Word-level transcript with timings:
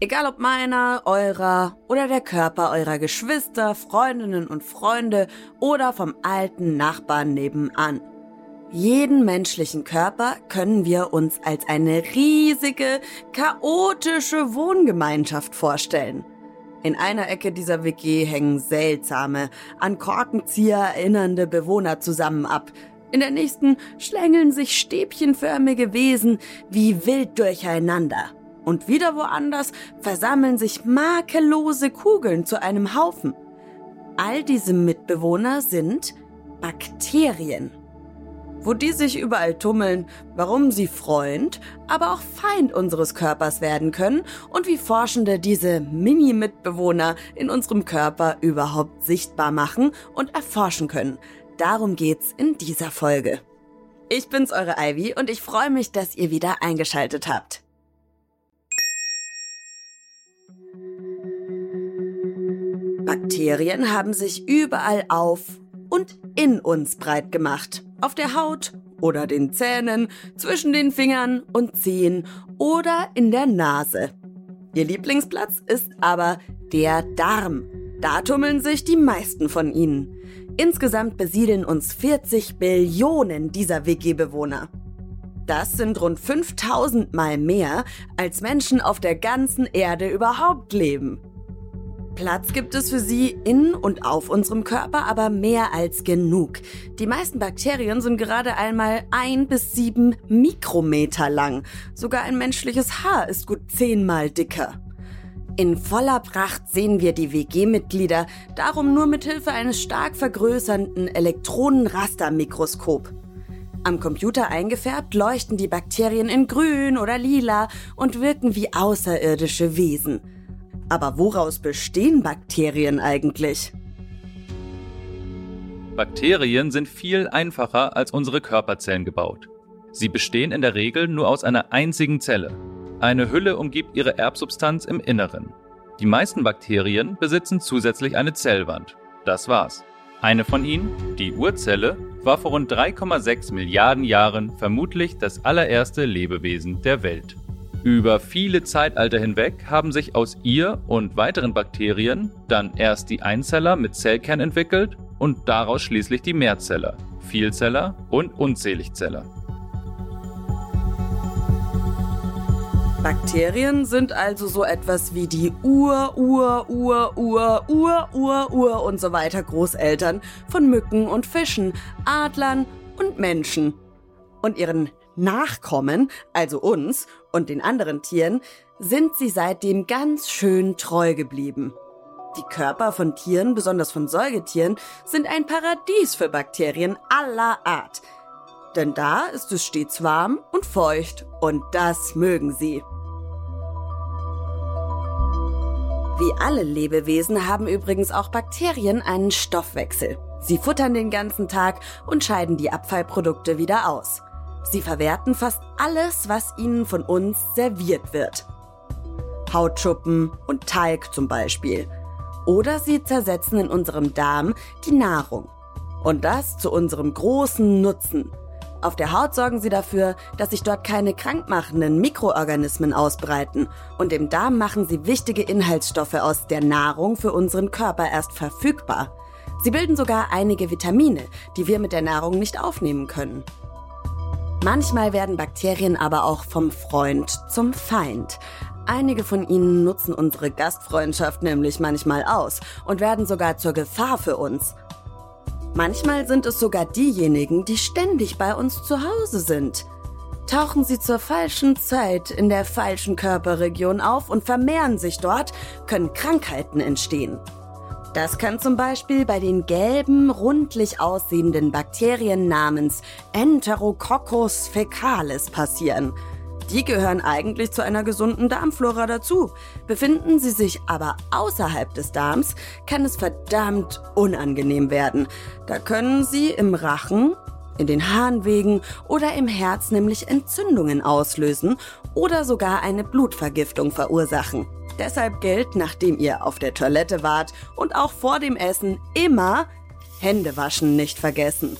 Egal 0.00 0.26
ob 0.26 0.40
meiner, 0.40 1.02
eurer 1.04 1.78
oder 1.88 2.08
der 2.08 2.20
Körper 2.20 2.72
eurer 2.72 2.98
Geschwister, 2.98 3.76
Freundinnen 3.76 4.48
und 4.48 4.64
Freunde 4.64 5.28
oder 5.60 5.92
vom 5.92 6.16
alten 6.22 6.76
Nachbarn 6.76 7.32
nebenan. 7.32 8.00
Jeden 8.72 9.24
menschlichen 9.24 9.84
Körper 9.84 10.34
können 10.48 10.84
wir 10.84 11.12
uns 11.12 11.38
als 11.44 11.68
eine 11.68 12.02
riesige, 12.12 13.00
chaotische 13.32 14.54
Wohngemeinschaft 14.54 15.54
vorstellen. 15.54 16.24
In 16.82 16.96
einer 16.96 17.28
Ecke 17.28 17.52
dieser 17.52 17.84
WG 17.84 18.24
hängen 18.24 18.58
seltsame, 18.58 19.48
an 19.78 19.98
Korkenzieher 19.98 20.78
erinnernde 20.96 21.46
Bewohner 21.46 22.00
zusammen 22.00 22.46
ab. 22.46 22.72
In 23.12 23.20
der 23.20 23.30
nächsten 23.30 23.76
schlängeln 23.98 24.50
sich 24.50 24.76
stäbchenförmige 24.76 25.92
Wesen 25.92 26.38
wie 26.68 27.06
wild 27.06 27.38
durcheinander. 27.38 28.32
Und 28.64 28.88
wieder 28.88 29.14
woanders 29.14 29.72
versammeln 30.00 30.58
sich 30.58 30.84
makellose 30.84 31.90
Kugeln 31.90 32.46
zu 32.46 32.62
einem 32.62 32.94
Haufen. 32.94 33.34
All 34.16 34.42
diese 34.42 34.72
Mitbewohner 34.72 35.60
sind 35.60 36.14
Bakterien. 36.60 37.70
Wo 38.60 38.72
die 38.72 38.92
sich 38.92 39.18
überall 39.18 39.58
tummeln, 39.58 40.06
warum 40.36 40.70
sie 40.70 40.86
Freund, 40.86 41.60
aber 41.86 42.12
auch 42.12 42.20
Feind 42.20 42.72
unseres 42.72 43.14
Körpers 43.14 43.60
werden 43.60 43.90
können 43.90 44.22
und 44.48 44.66
wie 44.66 44.78
Forschende 44.78 45.38
diese 45.38 45.80
Mini-Mitbewohner 45.80 47.16
in 47.34 47.50
unserem 47.50 47.84
Körper 47.84 48.38
überhaupt 48.40 49.04
sichtbar 49.04 49.50
machen 49.50 49.90
und 50.14 50.34
erforschen 50.34 50.88
können. 50.88 51.18
Darum 51.58 51.96
geht's 51.96 52.32
in 52.38 52.56
dieser 52.56 52.90
Folge. 52.90 53.40
Ich 54.08 54.28
bin's, 54.28 54.52
eure 54.52 54.76
Ivy, 54.78 55.14
und 55.18 55.28
ich 55.28 55.42
freue 55.42 55.70
mich, 55.70 55.92
dass 55.92 56.14
ihr 56.14 56.30
wieder 56.30 56.62
eingeschaltet 56.62 57.26
habt. 57.26 57.63
Bakterien 63.34 63.92
haben 63.92 64.12
sich 64.12 64.48
überall 64.48 65.04
auf 65.08 65.40
und 65.90 66.18
in 66.36 66.60
uns 66.60 66.94
breit 66.94 67.32
gemacht. 67.32 67.84
Auf 68.00 68.14
der 68.14 68.36
Haut 68.36 68.72
oder 69.00 69.26
den 69.26 69.52
Zähnen, 69.52 70.06
zwischen 70.36 70.72
den 70.72 70.92
Fingern 70.92 71.42
und 71.52 71.76
Zehen 71.76 72.28
oder 72.58 73.08
in 73.14 73.32
der 73.32 73.46
Nase. 73.46 74.10
Ihr 74.74 74.84
Lieblingsplatz 74.84 75.62
ist 75.66 75.90
aber 76.00 76.38
der 76.72 77.02
Darm. 77.02 77.64
Da 78.00 78.22
tummeln 78.22 78.60
sich 78.60 78.84
die 78.84 78.96
meisten 78.96 79.48
von 79.48 79.72
ihnen. 79.72 80.14
Insgesamt 80.56 81.16
besiedeln 81.16 81.64
uns 81.64 81.92
40 81.92 82.58
Billionen 82.58 83.50
dieser 83.50 83.84
WG-Bewohner. 83.84 84.68
Das 85.46 85.72
sind 85.72 86.00
rund 86.00 86.20
5000 86.20 87.12
Mal 87.12 87.36
mehr, 87.36 87.84
als 88.16 88.42
Menschen 88.42 88.80
auf 88.80 89.00
der 89.00 89.16
ganzen 89.16 89.66
Erde 89.66 90.08
überhaupt 90.08 90.72
leben. 90.72 91.18
Platz 92.14 92.52
gibt 92.52 92.76
es 92.76 92.90
für 92.90 93.00
sie 93.00 93.36
in 93.44 93.74
und 93.74 94.04
auf 94.04 94.30
unserem 94.30 94.62
Körper, 94.62 95.06
aber 95.06 95.30
mehr 95.30 95.74
als 95.74 96.04
genug. 96.04 96.60
Die 97.00 97.08
meisten 97.08 97.40
Bakterien 97.40 98.00
sind 98.00 98.18
gerade 98.18 98.56
einmal 98.56 99.02
ein 99.10 99.48
bis 99.48 99.72
sieben 99.72 100.14
Mikrometer 100.28 101.28
lang. 101.28 101.64
Sogar 101.94 102.22
ein 102.22 102.38
menschliches 102.38 103.02
Haar 103.02 103.28
ist 103.28 103.48
gut 103.48 103.62
zehnmal 103.68 104.30
dicker. 104.30 104.74
In 105.56 105.76
voller 105.76 106.20
Pracht 106.20 106.68
sehen 106.68 107.00
wir 107.00 107.12
die 107.12 107.32
WG-Mitglieder 107.32 108.26
darum 108.54 108.94
nur 108.94 109.06
mit 109.06 109.24
Hilfe 109.24 109.50
eines 109.50 109.82
stark 109.82 110.14
vergrößernden 110.14 111.08
Elektronenrastermikroskop. 111.08 113.12
Am 113.82 113.98
Computer 113.98 114.50
eingefärbt 114.50 115.14
leuchten 115.14 115.56
die 115.56 115.68
Bakterien 115.68 116.28
in 116.28 116.46
grün 116.46 116.96
oder 116.96 117.18
lila 117.18 117.66
und 117.96 118.20
wirken 118.20 118.54
wie 118.54 118.72
außerirdische 118.72 119.76
Wesen. 119.76 120.20
Aber 120.88 121.18
woraus 121.18 121.58
bestehen 121.58 122.22
Bakterien 122.22 123.00
eigentlich? 123.00 123.72
Bakterien 125.96 126.70
sind 126.70 126.88
viel 126.88 127.28
einfacher 127.28 127.96
als 127.96 128.10
unsere 128.10 128.40
Körperzellen 128.40 129.04
gebaut. 129.04 129.48
Sie 129.92 130.08
bestehen 130.08 130.50
in 130.50 130.60
der 130.60 130.74
Regel 130.74 131.06
nur 131.06 131.28
aus 131.28 131.44
einer 131.44 131.72
einzigen 131.72 132.20
Zelle. 132.20 132.50
Eine 133.00 133.30
Hülle 133.30 133.56
umgibt 133.56 133.96
ihre 133.96 134.18
Erbsubstanz 134.18 134.84
im 134.84 134.98
Inneren. 134.98 135.52
Die 136.00 136.06
meisten 136.06 136.42
Bakterien 136.42 137.16
besitzen 137.20 137.60
zusätzlich 137.60 138.16
eine 138.16 138.32
Zellwand. 138.32 138.96
Das 139.24 139.46
war's. 139.46 139.84
Eine 140.20 140.44
von 140.44 140.64
ihnen, 140.64 141.16
die 141.16 141.32
Urzelle, 141.32 141.96
war 142.22 142.38
vor 142.38 142.52
rund 142.52 142.72
3,6 142.72 143.52
Milliarden 143.52 144.02
Jahren 144.02 144.56
vermutlich 144.56 145.18
das 145.18 145.44
allererste 145.44 146.04
Lebewesen 146.04 146.82
der 146.82 147.02
Welt. 147.02 147.36
Über 147.84 148.18
viele 148.18 148.64
Zeitalter 148.64 149.18
hinweg 149.18 149.66
haben 149.68 149.92
sich 149.92 150.14
aus 150.14 150.38
ihr 150.42 150.80
und 150.86 151.18
weiteren 151.18 151.52
Bakterien 151.52 152.32
dann 152.48 152.72
erst 152.78 153.10
die 153.10 153.20
Einzeller 153.20 153.76
mit 153.76 153.94
Zellkern 153.94 154.40
entwickelt 154.40 154.96
und 155.18 155.46
daraus 155.50 155.82
schließlich 155.82 156.22
die 156.22 156.32
Mehrzeller, 156.32 156.96
Vielzeller 157.20 157.94
und 158.08 158.30
Unzähligzeller. 158.38 159.26
Bakterien 163.02 163.84
sind 163.84 164.12
also 164.12 164.46
so 164.46 164.64
etwas 164.64 165.14
wie 165.14 165.26
die 165.26 165.52
Ur, 165.62 166.16
Ur, 166.16 166.64
Ur, 166.70 167.12
Ur, 167.18 167.68
Ur, 167.68 168.08
Ur, 168.14 168.50
Ur 168.50 168.82
und 168.82 168.98
so 168.98 169.12
weiter 169.12 169.42
Großeltern 169.42 170.22
von 170.48 170.70
Mücken 170.70 171.06
und 171.06 171.26
Fischen, 171.26 171.74
Adlern 172.06 172.64
und 172.96 173.18
Menschen. 173.18 173.74
Und 174.40 174.56
ihren 174.56 174.88
Nachkommen, 175.16 176.10
also 176.32 176.62
uns 176.62 177.06
und 177.34 177.50
den 177.50 177.60
anderen 177.60 178.00
Tieren, 178.00 178.40
sind 178.78 179.16
sie 179.16 179.28
seitdem 179.28 179.86
ganz 179.86 180.30
schön 180.30 180.76
treu 180.76 181.14
geblieben. 181.14 181.74
Die 182.36 182.54
Körper 182.54 182.92
von 182.92 183.14
Tieren, 183.14 183.54
besonders 183.54 183.92
von 183.92 184.08
Säugetieren, 184.08 184.76
sind 185.04 185.26
ein 185.26 185.46
Paradies 185.46 186.14
für 186.14 186.28
Bakterien 186.28 186.96
aller 187.08 187.58
Art. 187.64 188.02
Denn 188.76 188.94
da 188.94 189.26
ist 189.26 189.52
es 189.52 189.64
stets 189.64 190.02
warm 190.02 190.40
und 190.52 190.64
feucht 190.64 191.26
und 191.40 191.62
das 191.72 192.14
mögen 192.14 192.52
sie. 192.52 192.82
Wie 196.18 196.32
alle 196.40 196.62
Lebewesen 196.62 197.48
haben 197.48 197.66
übrigens 197.66 198.12
auch 198.12 198.28
Bakterien 198.28 199.02
einen 199.02 199.32
Stoffwechsel. 199.32 200.18
Sie 200.40 200.58
futtern 200.58 200.94
den 200.94 201.10
ganzen 201.10 201.48
Tag 201.48 201.80
und 202.06 202.22
scheiden 202.22 202.56
die 202.56 202.70
Abfallprodukte 202.70 203.58
wieder 203.58 203.88
aus. 203.88 204.22
Sie 204.70 204.82
verwerten 204.82 205.34
fast 205.34 205.60
alles, 205.76 206.28
was 206.28 206.54
ihnen 206.56 206.86
von 206.86 207.02
uns 207.02 207.38
serviert 207.54 208.12
wird. 208.12 208.46
Hautschuppen 209.52 210.32
und 210.46 210.66
Talg 210.66 211.14
zum 211.14 211.28
Beispiel. 211.28 211.88
Oder 212.46 212.78
sie 212.78 213.02
zersetzen 213.02 213.58
in 213.58 213.68
unserem 213.68 214.12
Darm 214.14 214.54
die 214.84 214.92
Nahrung. 214.92 215.48
Und 216.02 216.24
das 216.24 216.58
zu 216.58 216.70
unserem 216.70 217.14
großen 217.14 217.80
Nutzen. 217.80 218.30
Auf 218.82 218.96
der 218.96 219.12
Haut 219.12 219.34
sorgen 219.34 219.60
sie 219.60 219.70
dafür, 219.70 220.14
dass 220.36 220.50
sich 220.50 220.62
dort 220.62 220.84
keine 220.84 221.14
krankmachenden 221.14 222.02
Mikroorganismen 222.02 222.92
ausbreiten. 222.92 223.68
Und 223.96 224.12
im 224.12 224.28
Darm 224.28 224.58
machen 224.58 224.86
sie 224.86 225.06
wichtige 225.06 225.40
Inhaltsstoffe 225.40 226.14
aus 226.14 226.46
der 226.48 226.62
Nahrung 226.62 227.16
für 227.16 227.32
unseren 227.32 227.70
Körper 227.70 228.10
erst 228.10 228.32
verfügbar. 228.32 229.16
Sie 229.62 229.70
bilden 229.70 229.96
sogar 229.96 230.26
einige 230.32 230.70
Vitamine, 230.70 231.22
die 231.56 231.66
wir 231.66 231.78
mit 231.78 231.92
der 231.92 232.02
Nahrung 232.02 232.38
nicht 232.38 232.60
aufnehmen 232.60 233.06
können. 233.06 233.42
Manchmal 234.64 235.12
werden 235.12 235.36
Bakterien 235.36 235.94
aber 235.94 236.24
auch 236.24 236.44
vom 236.44 236.70
Freund 236.70 237.38
zum 237.50 237.74
Feind. 237.74 238.38
Einige 238.86 239.22
von 239.22 239.46
ihnen 239.46 239.84
nutzen 239.84 240.14
unsere 240.14 240.50
Gastfreundschaft 240.50 241.42
nämlich 241.42 241.80
manchmal 241.80 242.24
aus 242.24 242.60
und 242.86 242.98
werden 243.02 243.26
sogar 243.26 243.58
zur 243.58 243.74
Gefahr 243.74 244.16
für 244.16 244.38
uns. 244.38 244.74
Manchmal 245.74 246.26
sind 246.26 246.46
es 246.46 246.58
sogar 246.58 246.86
diejenigen, 246.86 247.66
die 247.66 247.76
ständig 247.76 248.38
bei 248.38 248.54
uns 248.54 248.82
zu 248.82 249.00
Hause 249.02 249.40
sind. 249.40 249.84
Tauchen 250.46 250.82
sie 250.82 250.98
zur 250.98 251.18
falschen 251.18 251.76
Zeit 251.76 252.30
in 252.30 252.48
der 252.48 252.64
falschen 252.64 253.16
Körperregion 253.16 254.00
auf 254.00 254.30
und 254.30 254.44
vermehren 254.44 254.96
sich 254.96 255.18
dort, 255.18 255.52
können 255.86 256.14
Krankheiten 256.14 256.80
entstehen. 256.80 257.38
Das 258.14 258.38
kann 258.38 258.60
zum 258.60 258.76
Beispiel 258.76 259.26
bei 259.26 259.40
den 259.40 259.66
gelben, 259.66 260.30
rundlich 260.30 261.00
aussehenden 261.00 261.72
Bakterien 261.72 262.46
namens 262.46 263.02
Enterococcus 263.32 264.68
fecalis 264.68 265.50
passieren. 265.50 266.12
Die 266.70 266.84
gehören 266.84 267.20
eigentlich 267.20 267.72
zu 267.72 267.82
einer 267.82 268.04
gesunden 268.04 268.48
Darmflora 268.48 269.08
dazu. 269.08 269.50
Befinden 269.88 270.38
sie 270.38 270.52
sich 270.52 270.80
aber 270.86 271.16
außerhalb 271.32 271.92
des 271.92 272.12
Darms, 272.12 272.54
kann 272.86 273.04
es 273.04 273.16
verdammt 273.16 274.00
unangenehm 274.14 274.90
werden. 274.90 275.26
Da 275.66 275.80
können 275.80 276.24
sie 276.24 276.50
im 276.50 276.76
Rachen, 276.76 277.34
in 277.78 277.88
den 277.88 278.14
Harnwegen 278.14 278.80
oder 279.08 279.34
im 279.34 279.48
Herz 279.48 279.90
nämlich 279.90 280.28
Entzündungen 280.28 281.02
auslösen 281.02 281.78
oder 282.14 282.44
sogar 282.44 282.84
eine 282.84 283.02
Blutvergiftung 283.02 283.90
verursachen. 283.90 284.68
Deshalb 284.98 285.40
gilt, 285.40 285.76
nachdem 285.76 286.18
ihr 286.18 286.44
auf 286.46 286.58
der 286.58 286.74
Toilette 286.74 287.22
wart 287.22 287.52
und 287.76 287.94
auch 287.94 288.12
vor 288.12 288.38
dem 288.38 288.56
Essen 288.56 289.00
immer 289.14 289.66
Hände 290.20 290.56
waschen 290.56 290.96
nicht 290.96 291.18
vergessen. 291.18 291.76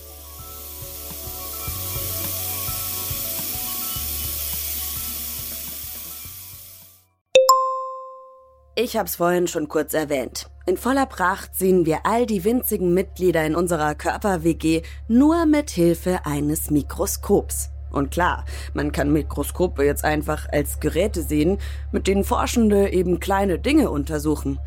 Ich 8.76 8.96
hab's 8.96 9.16
vorhin 9.16 9.46
schon 9.46 9.68
kurz 9.68 9.94
erwähnt. 9.94 10.50
In 10.66 10.76
voller 10.76 11.06
Pracht 11.06 11.54
sehen 11.54 11.86
wir 11.86 12.00
all 12.04 12.26
die 12.26 12.42
winzigen 12.42 12.92
Mitglieder 12.92 13.46
in 13.46 13.54
unserer 13.54 13.94
Körper-WG 13.94 14.82
nur 15.06 15.46
mit 15.46 15.70
Hilfe 15.70 16.26
eines 16.26 16.70
Mikroskops. 16.70 17.70
Und 17.94 18.10
klar, 18.10 18.44
man 18.74 18.90
kann 18.90 19.12
Mikroskope 19.12 19.84
jetzt 19.84 20.04
einfach 20.04 20.48
als 20.50 20.80
Geräte 20.80 21.22
sehen, 21.22 21.58
mit 21.92 22.08
denen 22.08 22.24
Forschende 22.24 22.92
eben 22.92 23.20
kleine 23.20 23.58
Dinge 23.58 23.88
untersuchen. 23.90 24.58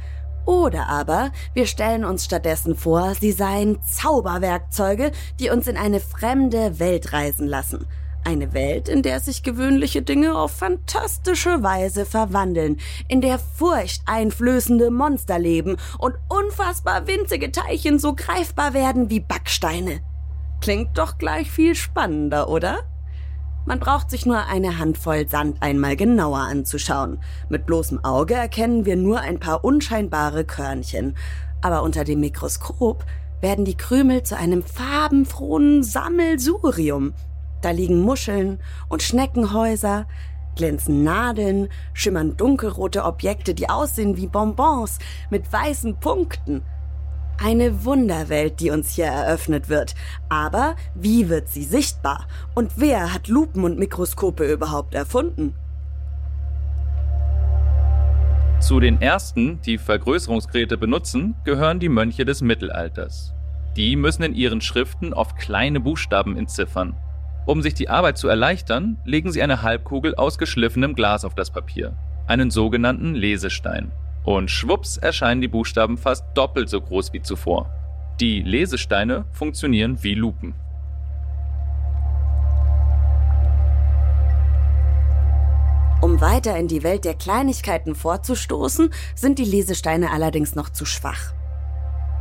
Oder 0.45 0.87
aber 0.87 1.31
wir 1.53 1.65
stellen 1.67 2.05
uns 2.05 2.23
stattdessen 2.23 2.75
vor, 2.75 3.13
sie 3.15 3.33
seien 3.33 3.79
Zauberwerkzeuge, 3.83 5.11
die 5.41 5.49
uns 5.49 5.67
in 5.67 5.75
eine 5.75 5.99
fremde 5.99 6.79
Welt 6.79 7.11
reisen 7.11 7.47
lassen. 7.47 7.85
Eine 8.23 8.53
Welt, 8.53 8.87
in 8.87 9.03
der 9.03 9.19
sich 9.19 9.43
gewöhnliche 9.43 10.01
Dinge 10.01 10.37
auf 10.37 10.51
fantastische 10.51 11.63
Weise 11.63 12.05
verwandeln, 12.05 12.77
in 13.09 13.19
der 13.19 13.39
furchteinflößende 13.39 14.89
Monster 14.89 15.37
leben 15.37 15.75
und 15.97 16.15
unfassbar 16.29 17.07
winzige 17.07 17.51
Teilchen 17.51 17.99
so 17.99 18.15
greifbar 18.15 18.73
werden 18.73 19.09
wie 19.09 19.19
Backsteine. 19.19 19.99
Klingt 20.61 20.97
doch 20.97 21.17
gleich 21.17 21.51
viel 21.51 21.75
spannender, 21.75 22.49
oder? 22.49 22.79
Man 23.67 23.81
braucht 23.81 24.09
sich 24.09 24.25
nur 24.25 24.45
eine 24.45 24.79
Handvoll 24.79 25.27
Sand 25.27 25.61
einmal 25.61 25.97
genauer 25.97 26.39
anzuschauen. 26.39 27.19
Mit 27.49 27.65
bloßem 27.65 28.01
Auge 28.05 28.33
erkennen 28.33 28.85
wir 28.85 28.95
nur 28.95 29.19
ein 29.19 29.41
paar 29.41 29.65
unscheinbare 29.65 30.45
Körnchen. 30.45 31.17
Aber 31.61 31.83
unter 31.83 32.05
dem 32.05 32.21
Mikroskop 32.21 33.03
werden 33.41 33.65
die 33.65 33.75
Krümel 33.75 34.23
zu 34.23 34.37
einem 34.37 34.63
farbenfrohen 34.63 35.83
Sammelsurium. 35.83 37.13
Da 37.61 37.71
liegen 37.71 37.99
Muscheln 37.99 38.59
und 38.87 39.03
Schneckenhäuser, 39.03 40.07
glänzen 40.55 41.03
Nadeln, 41.03 41.67
schimmern 41.91 42.37
dunkelrote 42.37 43.03
Objekte, 43.03 43.53
die 43.53 43.69
aussehen 43.69 44.15
wie 44.15 44.27
Bonbons 44.27 44.97
mit 45.29 45.51
weißen 45.51 45.97
Punkten. 45.99 46.63
Eine 47.39 47.85
Wunderwelt, 47.85 48.59
die 48.59 48.71
uns 48.71 48.95
hier 48.95 49.05
eröffnet 49.05 49.69
wird. 49.69 49.93
Aber 50.27 50.75
wie 50.95 51.29
wird 51.29 51.47
sie 51.49 51.63
sichtbar? 51.63 52.27
Und 52.55 52.73
wer 52.77 53.13
hat 53.13 53.27
Lupen 53.27 53.63
und 53.63 53.77
Mikroskope 53.77 54.51
überhaupt 54.51 54.95
erfunden? 54.95 55.53
Zu 58.59 58.79
den 58.79 58.99
ersten, 58.99 59.61
die 59.61 59.77
Vergrößerungsgeräte 59.77 60.77
benutzen, 60.77 61.35
gehören 61.43 61.79
die 61.79 61.89
Mönche 61.89 62.25
des 62.25 62.41
Mittelalters. 62.41 63.33
Die 63.75 63.95
müssen 63.95 64.23
in 64.23 64.33
ihren 64.33 64.61
Schriften 64.61 65.13
oft 65.13 65.37
kleine 65.37 65.79
Buchstaben 65.79 66.35
entziffern. 66.35 66.95
Um 67.45 67.61
sich 67.61 67.75
die 67.75 67.87
Arbeit 67.87 68.17
zu 68.17 68.27
erleichtern, 68.27 68.97
legen 69.05 69.31
sie 69.31 69.43
eine 69.43 69.61
Halbkugel 69.61 70.15
aus 70.15 70.39
geschliffenem 70.39 70.95
Glas 70.95 71.23
auf 71.23 71.35
das 71.35 71.51
Papier, 71.51 71.95
einen 72.25 72.49
sogenannten 72.49 73.13
Lesestein. 73.13 73.91
Und 74.27 74.51
schwupps 74.51 74.97
erscheinen 74.97 75.39
die 75.39 75.47
Buchstaben 75.47 75.97
fast 75.97 76.25
doppelt 76.33 76.67
so 76.67 76.81
groß 76.81 77.13
wie 77.13 77.21
zuvor. 77.21 77.69
Die 78.19 78.41
Lesesteine 78.41 79.23
funktionieren 79.31 80.03
wie 80.03 80.15
Lupen. 80.15 80.53
Um 86.01 86.19
weiter 86.19 86.57
in 86.57 86.67
die 86.67 86.83
Welt 86.83 87.05
der 87.05 87.13
Kleinigkeiten 87.13 87.95
vorzustoßen, 87.95 88.89
sind 89.15 89.39
die 89.39 89.45
Lesesteine 89.45 90.11
allerdings 90.11 90.55
noch 90.55 90.71
zu 90.71 90.83
schwach. 90.83 91.31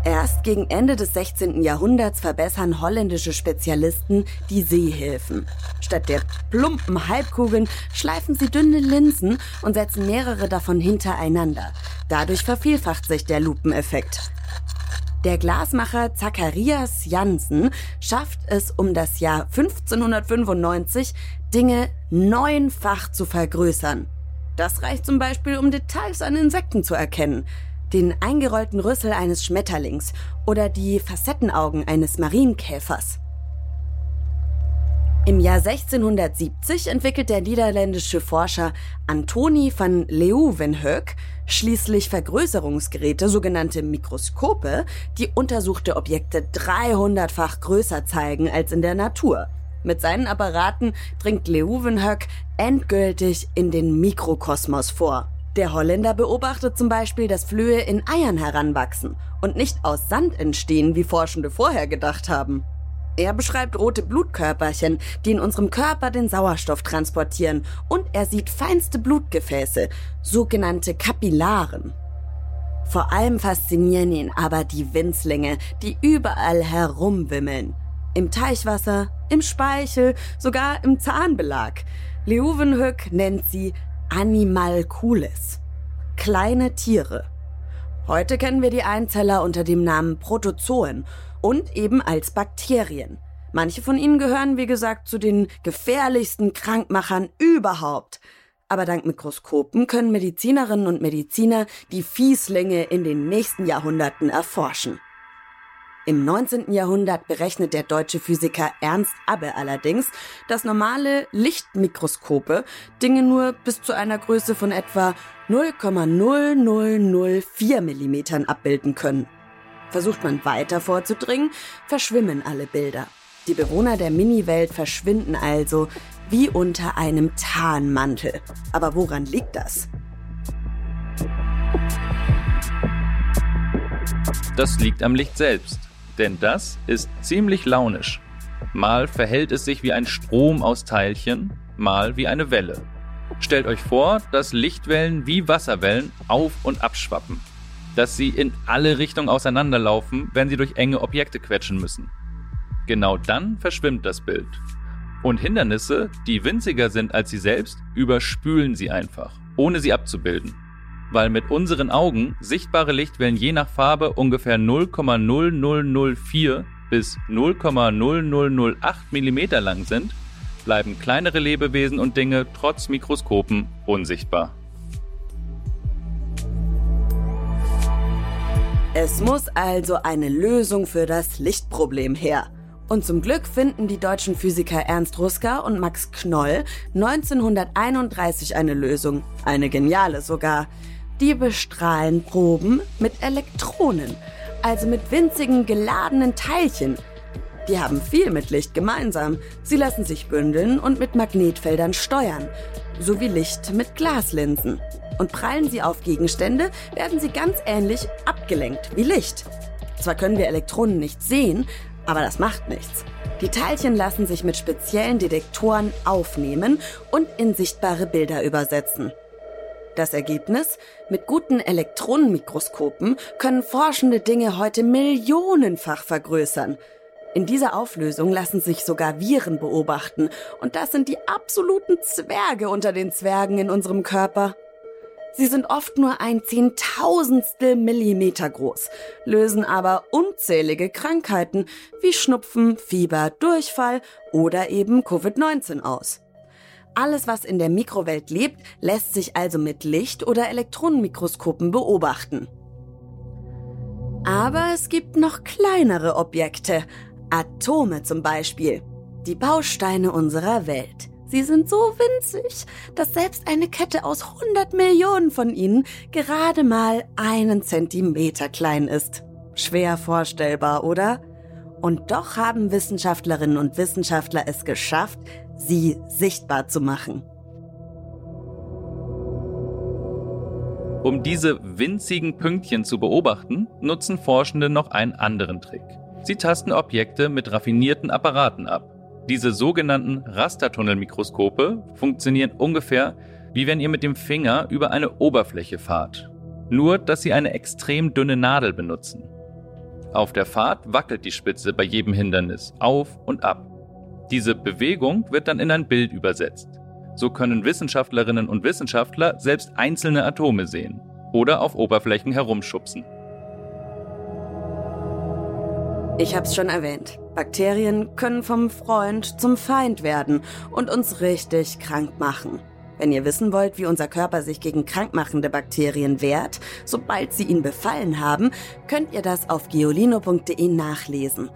Erst 0.07 0.45
gegen 0.45 0.71
Ende 0.71 0.95
des 0.95 1.15
16. 1.15 1.65
Jahrhunderts 1.65 2.21
verbessern 2.21 2.81
holländische 2.81 3.33
Spezialisten 3.33 4.25
die 4.51 4.63
Sehhilfen. 4.63 5.49
Statt 5.81 6.09
der 6.09 6.21
plumpen 6.49 7.09
Halbkugeln 7.09 7.69
schleifen 7.93 8.37
sie 8.37 8.49
dünne 8.49 8.79
Linsen 8.79 9.39
und 9.63 9.75
setzen 9.75 10.07
mehrere 10.07 10.49
davon 10.49 10.79
hintereinander. 10.79 11.73
Dadurch 12.09 12.45
vervielfacht 12.45 13.09
sich 13.09 13.25
der 13.25 13.41
Lupeneffekt. 13.41 14.31
Der 15.25 15.39
Glasmacher 15.39 16.15
Zacharias 16.15 17.07
Jansen 17.07 17.71
schafft 17.99 18.39
es 18.47 18.71
um 18.71 18.95
das 18.95 19.19
Jahr 19.19 19.49
1595, 19.57 21.15
Dinge 21.53 21.89
neunfach 22.11 23.11
zu 23.11 23.25
vergrößern. 23.25 24.07
Das 24.55 24.83
reicht 24.83 25.05
zum 25.05 25.19
Beispiel, 25.19 25.59
um 25.59 25.73
Details 25.73 26.23
an 26.23 26.37
Insekten 26.37 26.85
zu 26.85 26.95
erkennen 26.95 27.45
den 27.93 28.15
eingerollten 28.21 28.81
Rüssel 28.81 29.13
eines 29.13 29.45
Schmetterlings 29.45 30.13
oder 30.47 30.69
die 30.69 31.01
Facettenaugen 31.01 31.87
eines 31.87 32.19
Marienkäfers. 32.19 33.19
Im 35.27 35.41
Jahr 35.41 35.57
1670 35.57 36.87
entwickelt 36.87 37.31
der 37.31 37.41
niederländische 37.41 38.21
Forscher 38.21 38.73
Antoni 39.09 39.73
van 39.77 40.07
Leeuwenhoek 40.07 41.17
schließlich 41.47 42.09
Vergrößerungsgeräte, 42.09 43.29
sogenannte 43.29 43.83
Mikroskope, 43.83 44.87
die 45.19 45.29
untersuchte 45.35 45.97
Objekte 45.97 46.47
300-fach 46.53 47.61
größer 47.61 48.07
zeigen 48.07 48.49
als 48.49 48.71
in 48.71 48.83
der 48.83 48.95
Natur. 48.95 49.49
Mit 49.83 50.01
seinen 50.01 50.29
Apparaten 50.29 50.93
dringt 51.21 51.49
Leeuwenhoek 51.49 52.21
endgültig 52.57 53.49
in 53.57 53.73
den 53.73 53.99
Mikrokosmos 53.99 54.93
vor. 54.93 55.29
Der 55.57 55.73
Holländer 55.73 56.13
beobachtet 56.13 56.77
zum 56.77 56.91
Beispiel, 56.91 57.29
dass 57.29 57.45
Flöhe 57.45 57.81
in 57.81 58.07
Eiern 58.07 58.37
heranwachsen 58.37 59.17
und 59.41 59.57
nicht 59.57 59.79
aus 59.85 60.11
Sand 60.11 60.39
entstehen, 60.39 60.95
wie 60.95 61.05
Forschende 61.05 61.51
vorher 61.51 61.87
gedacht 61.87 62.29
haben. 62.29 62.63
Er 63.17 63.33
beschreibt 63.33 63.79
rote 63.79 64.03
Blutkörperchen, 64.03 64.99
die 65.25 65.31
in 65.31 65.41
unserem 65.41 65.71
Körper 65.71 66.11
den 66.11 66.29
Sauerstoff 66.29 66.83
transportieren, 66.83 67.65
und 67.89 68.05
er 68.13 68.27
sieht 68.27 68.51
feinste 68.51 68.99
Blutgefäße, 68.99 69.89
sogenannte 70.23 70.93
Kapillaren. 70.93 71.95
Vor 72.85 73.11
allem 73.11 73.41
faszinieren 73.41 74.13
ihn 74.13 74.31
aber 74.37 74.65
die 74.65 74.93
Winzlinge, 74.93 75.57
die 75.83 75.97
überall 76.03 76.63
herumwimmeln. 76.63 77.75
Im 78.13 78.31
Teichwasser, 78.31 79.09
im 79.31 79.41
Speichel, 79.41 80.15
sogar 80.39 80.85
im 80.85 81.01
Zahnbelag. 81.01 81.85
Leuwenhoek 82.27 83.13
nennt 83.13 83.49
sie 83.49 83.73
Animalcules. 84.09 85.59
Kleine 86.17 86.75
Tiere. 86.77 87.25
Heute 88.07 88.39
kennen 88.39 88.63
wir 88.63 88.71
die 88.71 88.85
Einzeller 88.85 89.43
unter 89.43 89.65
dem 89.65 89.83
Namen 89.83 90.19
Protozoen 90.21 91.05
und 91.41 91.77
eben 91.77 92.01
als 92.01 92.31
Bakterien. 92.31 93.19
Manche 93.53 93.83
von 93.83 93.99
ihnen 93.99 94.19
gehören, 94.19 94.57
wie 94.57 94.67
gesagt, 94.67 95.09
zu 95.09 95.19
den 95.19 95.49
gefährlichsten 95.65 96.53
Krankmachern 96.53 97.31
überhaupt. 97.39 98.21
Aber 98.69 98.85
dank 98.85 99.07
Mikroskopen 99.07 99.89
können 99.89 100.13
Medizinerinnen 100.13 100.87
und 100.87 101.03
Mediziner 101.03 101.67
die 101.91 102.05
Fieslinge 102.05 102.85
in 102.85 103.03
den 103.03 103.29
nächsten 103.29 103.67
Jahrhunderten 103.67 104.31
erforschen. 104.31 105.01
Im 106.09 106.25
19. 106.25 106.73
Jahrhundert 106.73 107.27
berechnet 107.27 107.75
der 107.75 107.83
deutsche 107.83 108.21
Physiker 108.21 108.71
Ernst 108.81 109.13
Abbe 109.27 109.57
allerdings, 109.57 110.07
dass 110.47 110.63
normale 110.63 111.27
Lichtmikroskope 111.33 112.65
Dinge 113.03 113.25
nur 113.25 113.55
bis 113.65 113.83
zu 113.83 113.93
einer 113.93 114.17
Größe 114.17 114.55
von 114.55 114.71
etwa 114.71 115.17
0,0004 115.49 117.81
mm 117.81 118.45
abbilden 118.49 118.95
können. 118.95 119.27
Versucht 119.91 120.23
man 120.23 120.45
weiter 120.45 120.81
vorzudringen, 120.81 121.51
verschwimmen 121.89 122.47
alle 122.47 122.69
Bilder. 122.69 123.09
Die 123.49 123.55
Bewohner 123.55 123.97
der 123.97 124.13
Mini-Welt 124.13 124.73
verschwinden 124.73 125.35
also 125.35 125.89
wie 126.31 126.49
unter 126.49 126.97
einem 126.97 127.33
Tarnmantel. 127.35 128.41
Aber 128.71 128.95
woran 128.95 129.27
liegt 129.27 129.57
das? 129.57 129.89
Das 134.57 134.79
liegt 134.79 135.03
am 135.03 135.17
Licht 135.17 135.37
selbst. 135.37 135.81
Denn 136.19 136.39
das 136.41 136.79
ist 136.87 137.09
ziemlich 137.21 137.65
launisch. 137.65 138.21
Mal 138.73 139.07
verhält 139.07 139.53
es 139.53 139.65
sich 139.65 139.83
wie 139.83 139.93
ein 139.93 140.07
Strom 140.07 140.63
aus 140.63 140.85
Teilchen, 140.85 141.53
mal 141.77 142.17
wie 142.17 142.27
eine 142.27 142.51
Welle. 142.51 142.83
Stellt 143.41 143.67
euch 143.67 143.81
vor, 143.81 144.23
dass 144.33 144.53
Lichtwellen 144.53 145.27
wie 145.27 145.47
Wasserwellen 145.47 146.13
auf 146.29 146.53
und 146.63 146.83
abschwappen. 146.83 147.41
Dass 147.97 148.17
sie 148.17 148.29
in 148.29 148.53
alle 148.67 148.99
Richtungen 148.99 149.29
auseinanderlaufen, 149.29 150.31
wenn 150.33 150.49
sie 150.49 150.57
durch 150.57 150.77
enge 150.77 151.01
Objekte 151.01 151.39
quetschen 151.39 151.79
müssen. 151.79 152.11
Genau 152.87 153.17
dann 153.17 153.59
verschwimmt 153.59 154.07
das 154.07 154.21
Bild. 154.21 154.47
Und 155.23 155.41
Hindernisse, 155.41 156.11
die 156.27 156.45
winziger 156.45 156.89
sind 156.89 157.15
als 157.15 157.31
sie 157.31 157.39
selbst, 157.39 157.79
überspülen 157.95 158.75
sie 158.75 158.91
einfach, 158.91 159.33
ohne 159.57 159.81
sie 159.81 159.93
abzubilden. 159.93 160.55
Weil 161.13 161.31
mit 161.31 161.51
unseren 161.51 161.91
Augen 161.91 162.37
sichtbare 162.41 162.93
Lichtwellen 162.93 163.37
je 163.37 163.53
nach 163.53 163.69
Farbe 163.69 164.15
ungefähr 164.15 164.59
0,0004 164.59 166.65
bis 166.91 167.17
0,0008 167.29 168.95
mm 169.11 169.63
lang 169.63 169.85
sind, 169.85 170.15
bleiben 170.65 170.99
kleinere 170.99 171.39
Lebewesen 171.39 171.99
und 171.99 172.17
Dinge 172.17 172.47
trotz 172.53 172.89
Mikroskopen 172.89 173.69
unsichtbar. 173.87 174.53
Es 178.95 179.21
muss 179.21 179.49
also 179.49 179.97
eine 180.03 180.29
Lösung 180.29 180.87
für 180.87 181.05
das 181.05 181.39
Lichtproblem 181.39 182.15
her. 182.15 182.47
Und 182.89 183.05
zum 183.05 183.21
Glück 183.21 183.47
finden 183.47 183.89
die 183.89 183.99
deutschen 183.99 184.35
Physiker 184.35 184.81
Ernst 184.81 185.19
Ruska 185.19 185.59
und 185.59 185.79
Max 185.79 186.11
Knoll 186.13 186.65
1931 186.95 188.57
eine 188.57 188.75
Lösung, 188.75 189.23
eine 189.45 189.69
geniale 189.69 190.21
sogar. 190.21 190.69
Die 191.21 191.35
bestrahlen 191.35 192.23
Proben 192.23 192.83
mit 192.99 193.23
Elektronen, 193.23 194.15
also 194.61 194.87
mit 194.87 195.11
winzigen 195.11 195.65
geladenen 195.65 196.35
Teilchen. 196.35 196.97
Die 197.69 197.79
haben 197.81 198.03
viel 198.03 198.31
mit 198.31 198.51
Licht 198.51 198.75
gemeinsam. 198.75 199.39
Sie 199.63 199.77
lassen 199.77 200.05
sich 200.05 200.29
bündeln 200.29 200.79
und 200.79 200.99
mit 200.99 201.15
Magnetfeldern 201.15 201.95
steuern, 201.95 202.47
so 203.01 203.19
wie 203.19 203.29
Licht 203.29 203.73
mit 203.73 203.95
Glaslinsen. 203.97 204.79
Und 205.19 205.33
prallen 205.33 205.71
sie 205.71 205.81
auf 205.81 206.03
Gegenstände, 206.03 206.71
werden 206.95 207.19
sie 207.19 207.31
ganz 207.31 207.57
ähnlich 207.65 208.07
abgelenkt 208.27 208.91
wie 208.95 209.03
Licht. 209.03 209.47
Zwar 209.99 210.17
können 210.17 210.37
wir 210.37 210.49
Elektronen 210.49 210.99
nicht 210.99 211.23
sehen, 211.23 211.67
aber 212.05 212.21
das 212.21 212.39
macht 212.39 212.69
nichts. 212.69 213.07
Die 213.41 213.49
Teilchen 213.49 213.97
lassen 213.97 214.27
sich 214.27 214.45
mit 214.45 214.59
speziellen 214.59 215.19
Detektoren 215.19 215.95
aufnehmen 216.05 216.79
und 217.11 217.27
in 217.39 217.55
sichtbare 217.55 218.07
Bilder 218.07 218.43
übersetzen. 218.43 219.13
Das 219.97 220.13
Ergebnis? 220.13 220.79
Mit 221.09 221.27
guten 221.27 221.59
Elektronenmikroskopen 221.59 223.17
können 223.39 223.63
Forschende 223.63 224.21
Dinge 224.21 224.59
heute 224.59 224.83
millionenfach 224.83 226.05
vergrößern. 226.05 226.77
In 227.35 227.47
dieser 227.47 227.75
Auflösung 227.75 228.31
lassen 228.31 228.61
sich 228.61 228.85
sogar 228.85 229.21
Viren 229.21 229.59
beobachten, 229.59 230.29
und 230.61 230.77
das 230.77 230.93
sind 230.93 231.09
die 231.09 231.17
absoluten 231.27 231.97
Zwerge 232.03 232.69
unter 232.69 232.93
den 232.93 233.11
Zwergen 233.11 233.59
in 233.59 233.71
unserem 233.71 234.03
Körper. 234.03 234.55
Sie 235.33 235.47
sind 235.47 235.65
oft 235.67 235.97
nur 235.97 236.21
ein 236.21 236.45
Zehntausendstel 236.45 237.75
Millimeter 237.75 238.51
groß, 238.51 238.91
lösen 239.25 239.65
aber 239.65 240.05
unzählige 240.11 240.91
Krankheiten 240.91 241.67
wie 242.03 242.13
Schnupfen, 242.13 242.77
Fieber, 242.77 243.31
Durchfall 243.39 244.03
oder 244.33 244.69
eben 244.69 245.03
Covid-19 245.03 245.81
aus. 245.81 246.21
Alles, 246.99 247.27
was 247.27 247.45
in 247.45 247.59
der 247.59 247.69
Mikrowelt 247.69 248.31
lebt, 248.31 248.63
lässt 248.81 249.13
sich 249.13 249.37
also 249.37 249.59
mit 249.59 249.85
Licht- 249.85 250.27
oder 250.27 250.49
Elektronenmikroskopen 250.49 251.71
beobachten. 251.71 252.49
Aber 254.25 254.71
es 254.73 254.89
gibt 254.89 255.15
noch 255.15 255.45
kleinere 255.45 256.17
Objekte, 256.17 256.85
Atome 257.29 258.03
zum 258.03 258.23
Beispiel, 258.23 258.83
die 259.27 259.35
Bausteine 259.35 260.11
unserer 260.11 260.67
Welt. 260.67 261.11
Sie 261.27 261.43
sind 261.43 261.69
so 261.69 261.77
winzig, 261.77 262.65
dass 262.95 263.13
selbst 263.13 263.47
eine 263.47 263.69
Kette 263.69 264.03
aus 264.03 264.23
100 264.23 264.73
Millionen 264.73 265.31
von 265.31 265.51
ihnen 265.51 265.85
gerade 266.13 266.65
mal 266.65 267.05
einen 267.17 267.61
Zentimeter 267.61 268.49
klein 268.49 268.89
ist. 268.89 269.23
Schwer 269.55 269.99
vorstellbar, 269.99 270.83
oder? 270.83 271.21
Und 271.83 272.11
doch 272.11 272.39
haben 272.39 272.71
Wissenschaftlerinnen 272.71 273.59
und 273.59 273.77
Wissenschaftler 273.77 274.45
es 274.47 274.65
geschafft, 274.65 275.19
sie 275.57 275.97
sichtbar 276.09 276.69
zu 276.69 276.81
machen. 276.81 277.23
Um 281.03 281.23
diese 281.23 281.61
winzigen 281.63 282.37
Pünktchen 282.37 282.85
zu 282.85 282.99
beobachten, 282.99 283.69
nutzen 283.81 284.19
Forschende 284.19 284.69
noch 284.69 284.91
einen 284.91 285.13
anderen 285.13 285.61
Trick. 285.61 285.85
Sie 286.23 286.37
tasten 286.37 286.73
Objekte 286.73 287.29
mit 287.29 287.53
raffinierten 287.53 288.11
Apparaten 288.11 288.67
ab. 288.67 288.93
Diese 289.29 289.53
sogenannten 289.53 290.25
Rastertunnelmikroskope 290.27 291.83
funktionieren 291.95 292.53
ungefähr 292.53 293.17
wie 293.57 293.67
wenn 293.67 293.81
ihr 293.81 293.89
mit 293.89 294.03
dem 294.03 294.17
Finger 294.17 294.67
über 294.69 294.91
eine 294.91 295.17
Oberfläche 295.17 295.79
fahrt. 295.79 296.31
Nur, 296.69 296.99
dass 296.99 297.23
sie 297.23 297.33
eine 297.33 297.55
extrem 297.55 298.13
dünne 298.13 298.37
Nadel 298.37 298.75
benutzen. 298.75 299.25
Auf 300.13 300.35
der 300.35 300.45
Fahrt 300.45 300.81
wackelt 300.93 301.25
die 301.25 301.33
Spitze 301.33 301.73
bei 301.73 301.83
jedem 301.83 302.13
Hindernis 302.13 302.75
auf 302.81 303.19
und 303.25 303.45
ab. 303.45 303.67
Diese 304.31 304.55
Bewegung 304.55 305.25
wird 305.31 305.47
dann 305.47 305.61
in 305.61 305.71
ein 305.71 305.87
Bild 305.87 306.13
übersetzt. 306.13 306.69
So 307.15 307.31
können 307.31 307.65
Wissenschaftlerinnen 307.65 308.49
und 308.49 308.65
Wissenschaftler 308.65 309.39
selbst 309.39 309.73
einzelne 309.77 310.25
Atome 310.25 310.67
sehen 310.67 311.01
oder 311.33 311.61
auf 311.61 311.75
Oberflächen 311.75 312.33
herumschubsen. 312.33 313.05
Ich 316.19 316.35
hab's 316.35 316.55
schon 316.55 316.69
erwähnt. 316.69 317.19
Bakterien 317.35 318.17
können 318.17 318.43
vom 318.43 318.71
Freund 318.71 319.39
zum 319.41 319.57
Feind 319.57 320.03
werden 320.03 320.41
und 320.71 320.91
uns 320.91 321.21
richtig 321.21 321.79
krank 321.79 322.19
machen. 322.19 322.61
Wenn 322.99 323.13
ihr 323.13 323.27
wissen 323.27 323.53
wollt, 323.53 323.77
wie 323.77 323.85
unser 323.85 324.09
Körper 324.09 324.41
sich 324.43 324.61
gegen 324.61 324.87
krankmachende 324.87 325.51
Bakterien 325.51 326.23
wehrt, 326.23 326.61
sobald 326.87 327.35
sie 327.35 327.45
ihn 327.45 327.61
befallen 327.63 328.21
haben, 328.21 328.51
könnt 328.89 329.13
ihr 329.13 329.21
das 329.21 329.51
auf 329.51 329.69
geolino.de 329.69 330.69
nachlesen. 330.69 331.51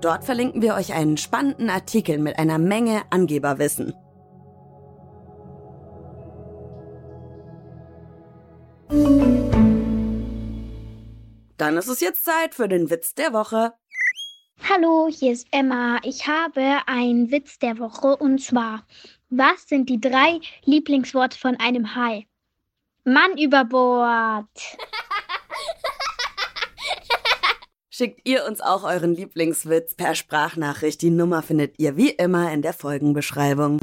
Dort 0.00 0.24
verlinken 0.24 0.62
wir 0.62 0.74
euch 0.74 0.92
einen 0.92 1.16
spannenden 1.16 1.70
Artikel 1.70 2.18
mit 2.18 2.38
einer 2.38 2.58
Menge 2.58 3.02
Angeberwissen. 3.10 3.94
Dann 11.56 11.76
ist 11.76 11.88
es 11.88 12.00
jetzt 12.00 12.24
Zeit 12.24 12.54
für 12.54 12.68
den 12.68 12.90
Witz 12.90 13.14
der 13.14 13.32
Woche. 13.32 13.72
Hallo, 14.68 15.08
hier 15.10 15.32
ist 15.32 15.48
Emma. 15.50 15.98
Ich 16.02 16.26
habe 16.26 16.78
einen 16.86 17.30
Witz 17.30 17.58
der 17.58 17.78
Woche 17.78 18.16
und 18.16 18.40
zwar, 18.40 18.86
was 19.30 19.68
sind 19.68 19.88
die 19.88 20.00
drei 20.00 20.40
Lieblingsworte 20.64 21.38
von 21.38 21.56
einem 21.56 21.94
Hai? 21.94 22.26
Mann 23.04 23.36
über 23.36 23.64
Bord. 23.64 24.48
Schickt 27.96 28.22
ihr 28.24 28.44
uns 28.44 28.60
auch 28.60 28.82
euren 28.82 29.14
Lieblingswitz 29.14 29.94
per 29.94 30.16
Sprachnachricht. 30.16 31.00
Die 31.00 31.10
Nummer 31.10 31.42
findet 31.42 31.78
ihr 31.78 31.96
wie 31.96 32.10
immer 32.10 32.52
in 32.52 32.60
der 32.60 32.72
Folgenbeschreibung. 32.72 33.78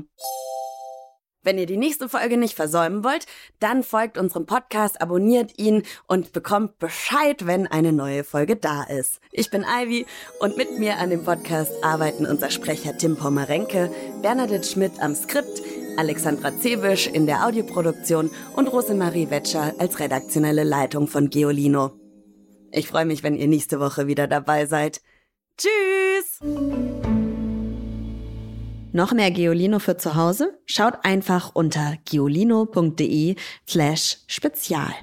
Wenn 1.43 1.57
ihr 1.57 1.65
die 1.65 1.77
nächste 1.77 2.09
Folge 2.09 2.35
nicht 2.35 2.53
versäumen 2.53 3.05
wollt, 3.05 3.25
dann 3.61 3.83
folgt 3.83 4.17
unserem 4.17 4.45
Podcast, 4.45 4.99
abonniert 4.99 5.57
ihn 5.57 5.83
und 6.07 6.33
bekommt 6.33 6.77
Bescheid, 6.77 7.47
wenn 7.47 7.67
eine 7.67 7.93
neue 7.93 8.25
Folge 8.25 8.57
da 8.57 8.83
ist. 8.83 9.21
Ich 9.31 9.49
bin 9.49 9.63
Ivy 9.63 10.05
und 10.41 10.57
mit 10.57 10.77
mir 10.77 10.97
an 10.97 11.09
dem 11.09 11.23
Podcast 11.23 11.71
arbeiten 11.81 12.25
unser 12.25 12.51
Sprecher 12.51 12.97
Tim 12.97 13.15
Pommerenke, 13.15 13.89
Bernadette 14.21 14.67
Schmidt 14.67 14.99
am 14.99 15.15
Skript, 15.15 15.61
Alexandra 15.95 16.51
Zebisch 16.59 17.07
in 17.07 17.27
der 17.27 17.47
Audioproduktion 17.47 18.29
und 18.57 18.67
Rosemarie 18.67 19.29
Wetscher 19.29 19.73
als 19.77 20.01
redaktionelle 20.01 20.65
Leitung 20.65 21.07
von 21.07 21.29
Geolino. 21.29 22.00
Ich 22.71 22.87
freue 22.87 23.05
mich, 23.05 23.23
wenn 23.23 23.35
ihr 23.35 23.47
nächste 23.47 23.79
Woche 23.79 24.07
wieder 24.07 24.27
dabei 24.27 24.65
seid. 24.65 25.01
Tschüss! 25.57 26.39
Noch 28.93 29.13
mehr 29.13 29.31
Geolino 29.31 29.79
für 29.79 29.97
zu 29.97 30.15
Hause? 30.15 30.57
Schaut 30.65 30.95
einfach 31.03 31.51
unter 31.53 31.97
geolino.de 32.05 33.35
slash 33.67 34.17
spezial. 34.27 34.93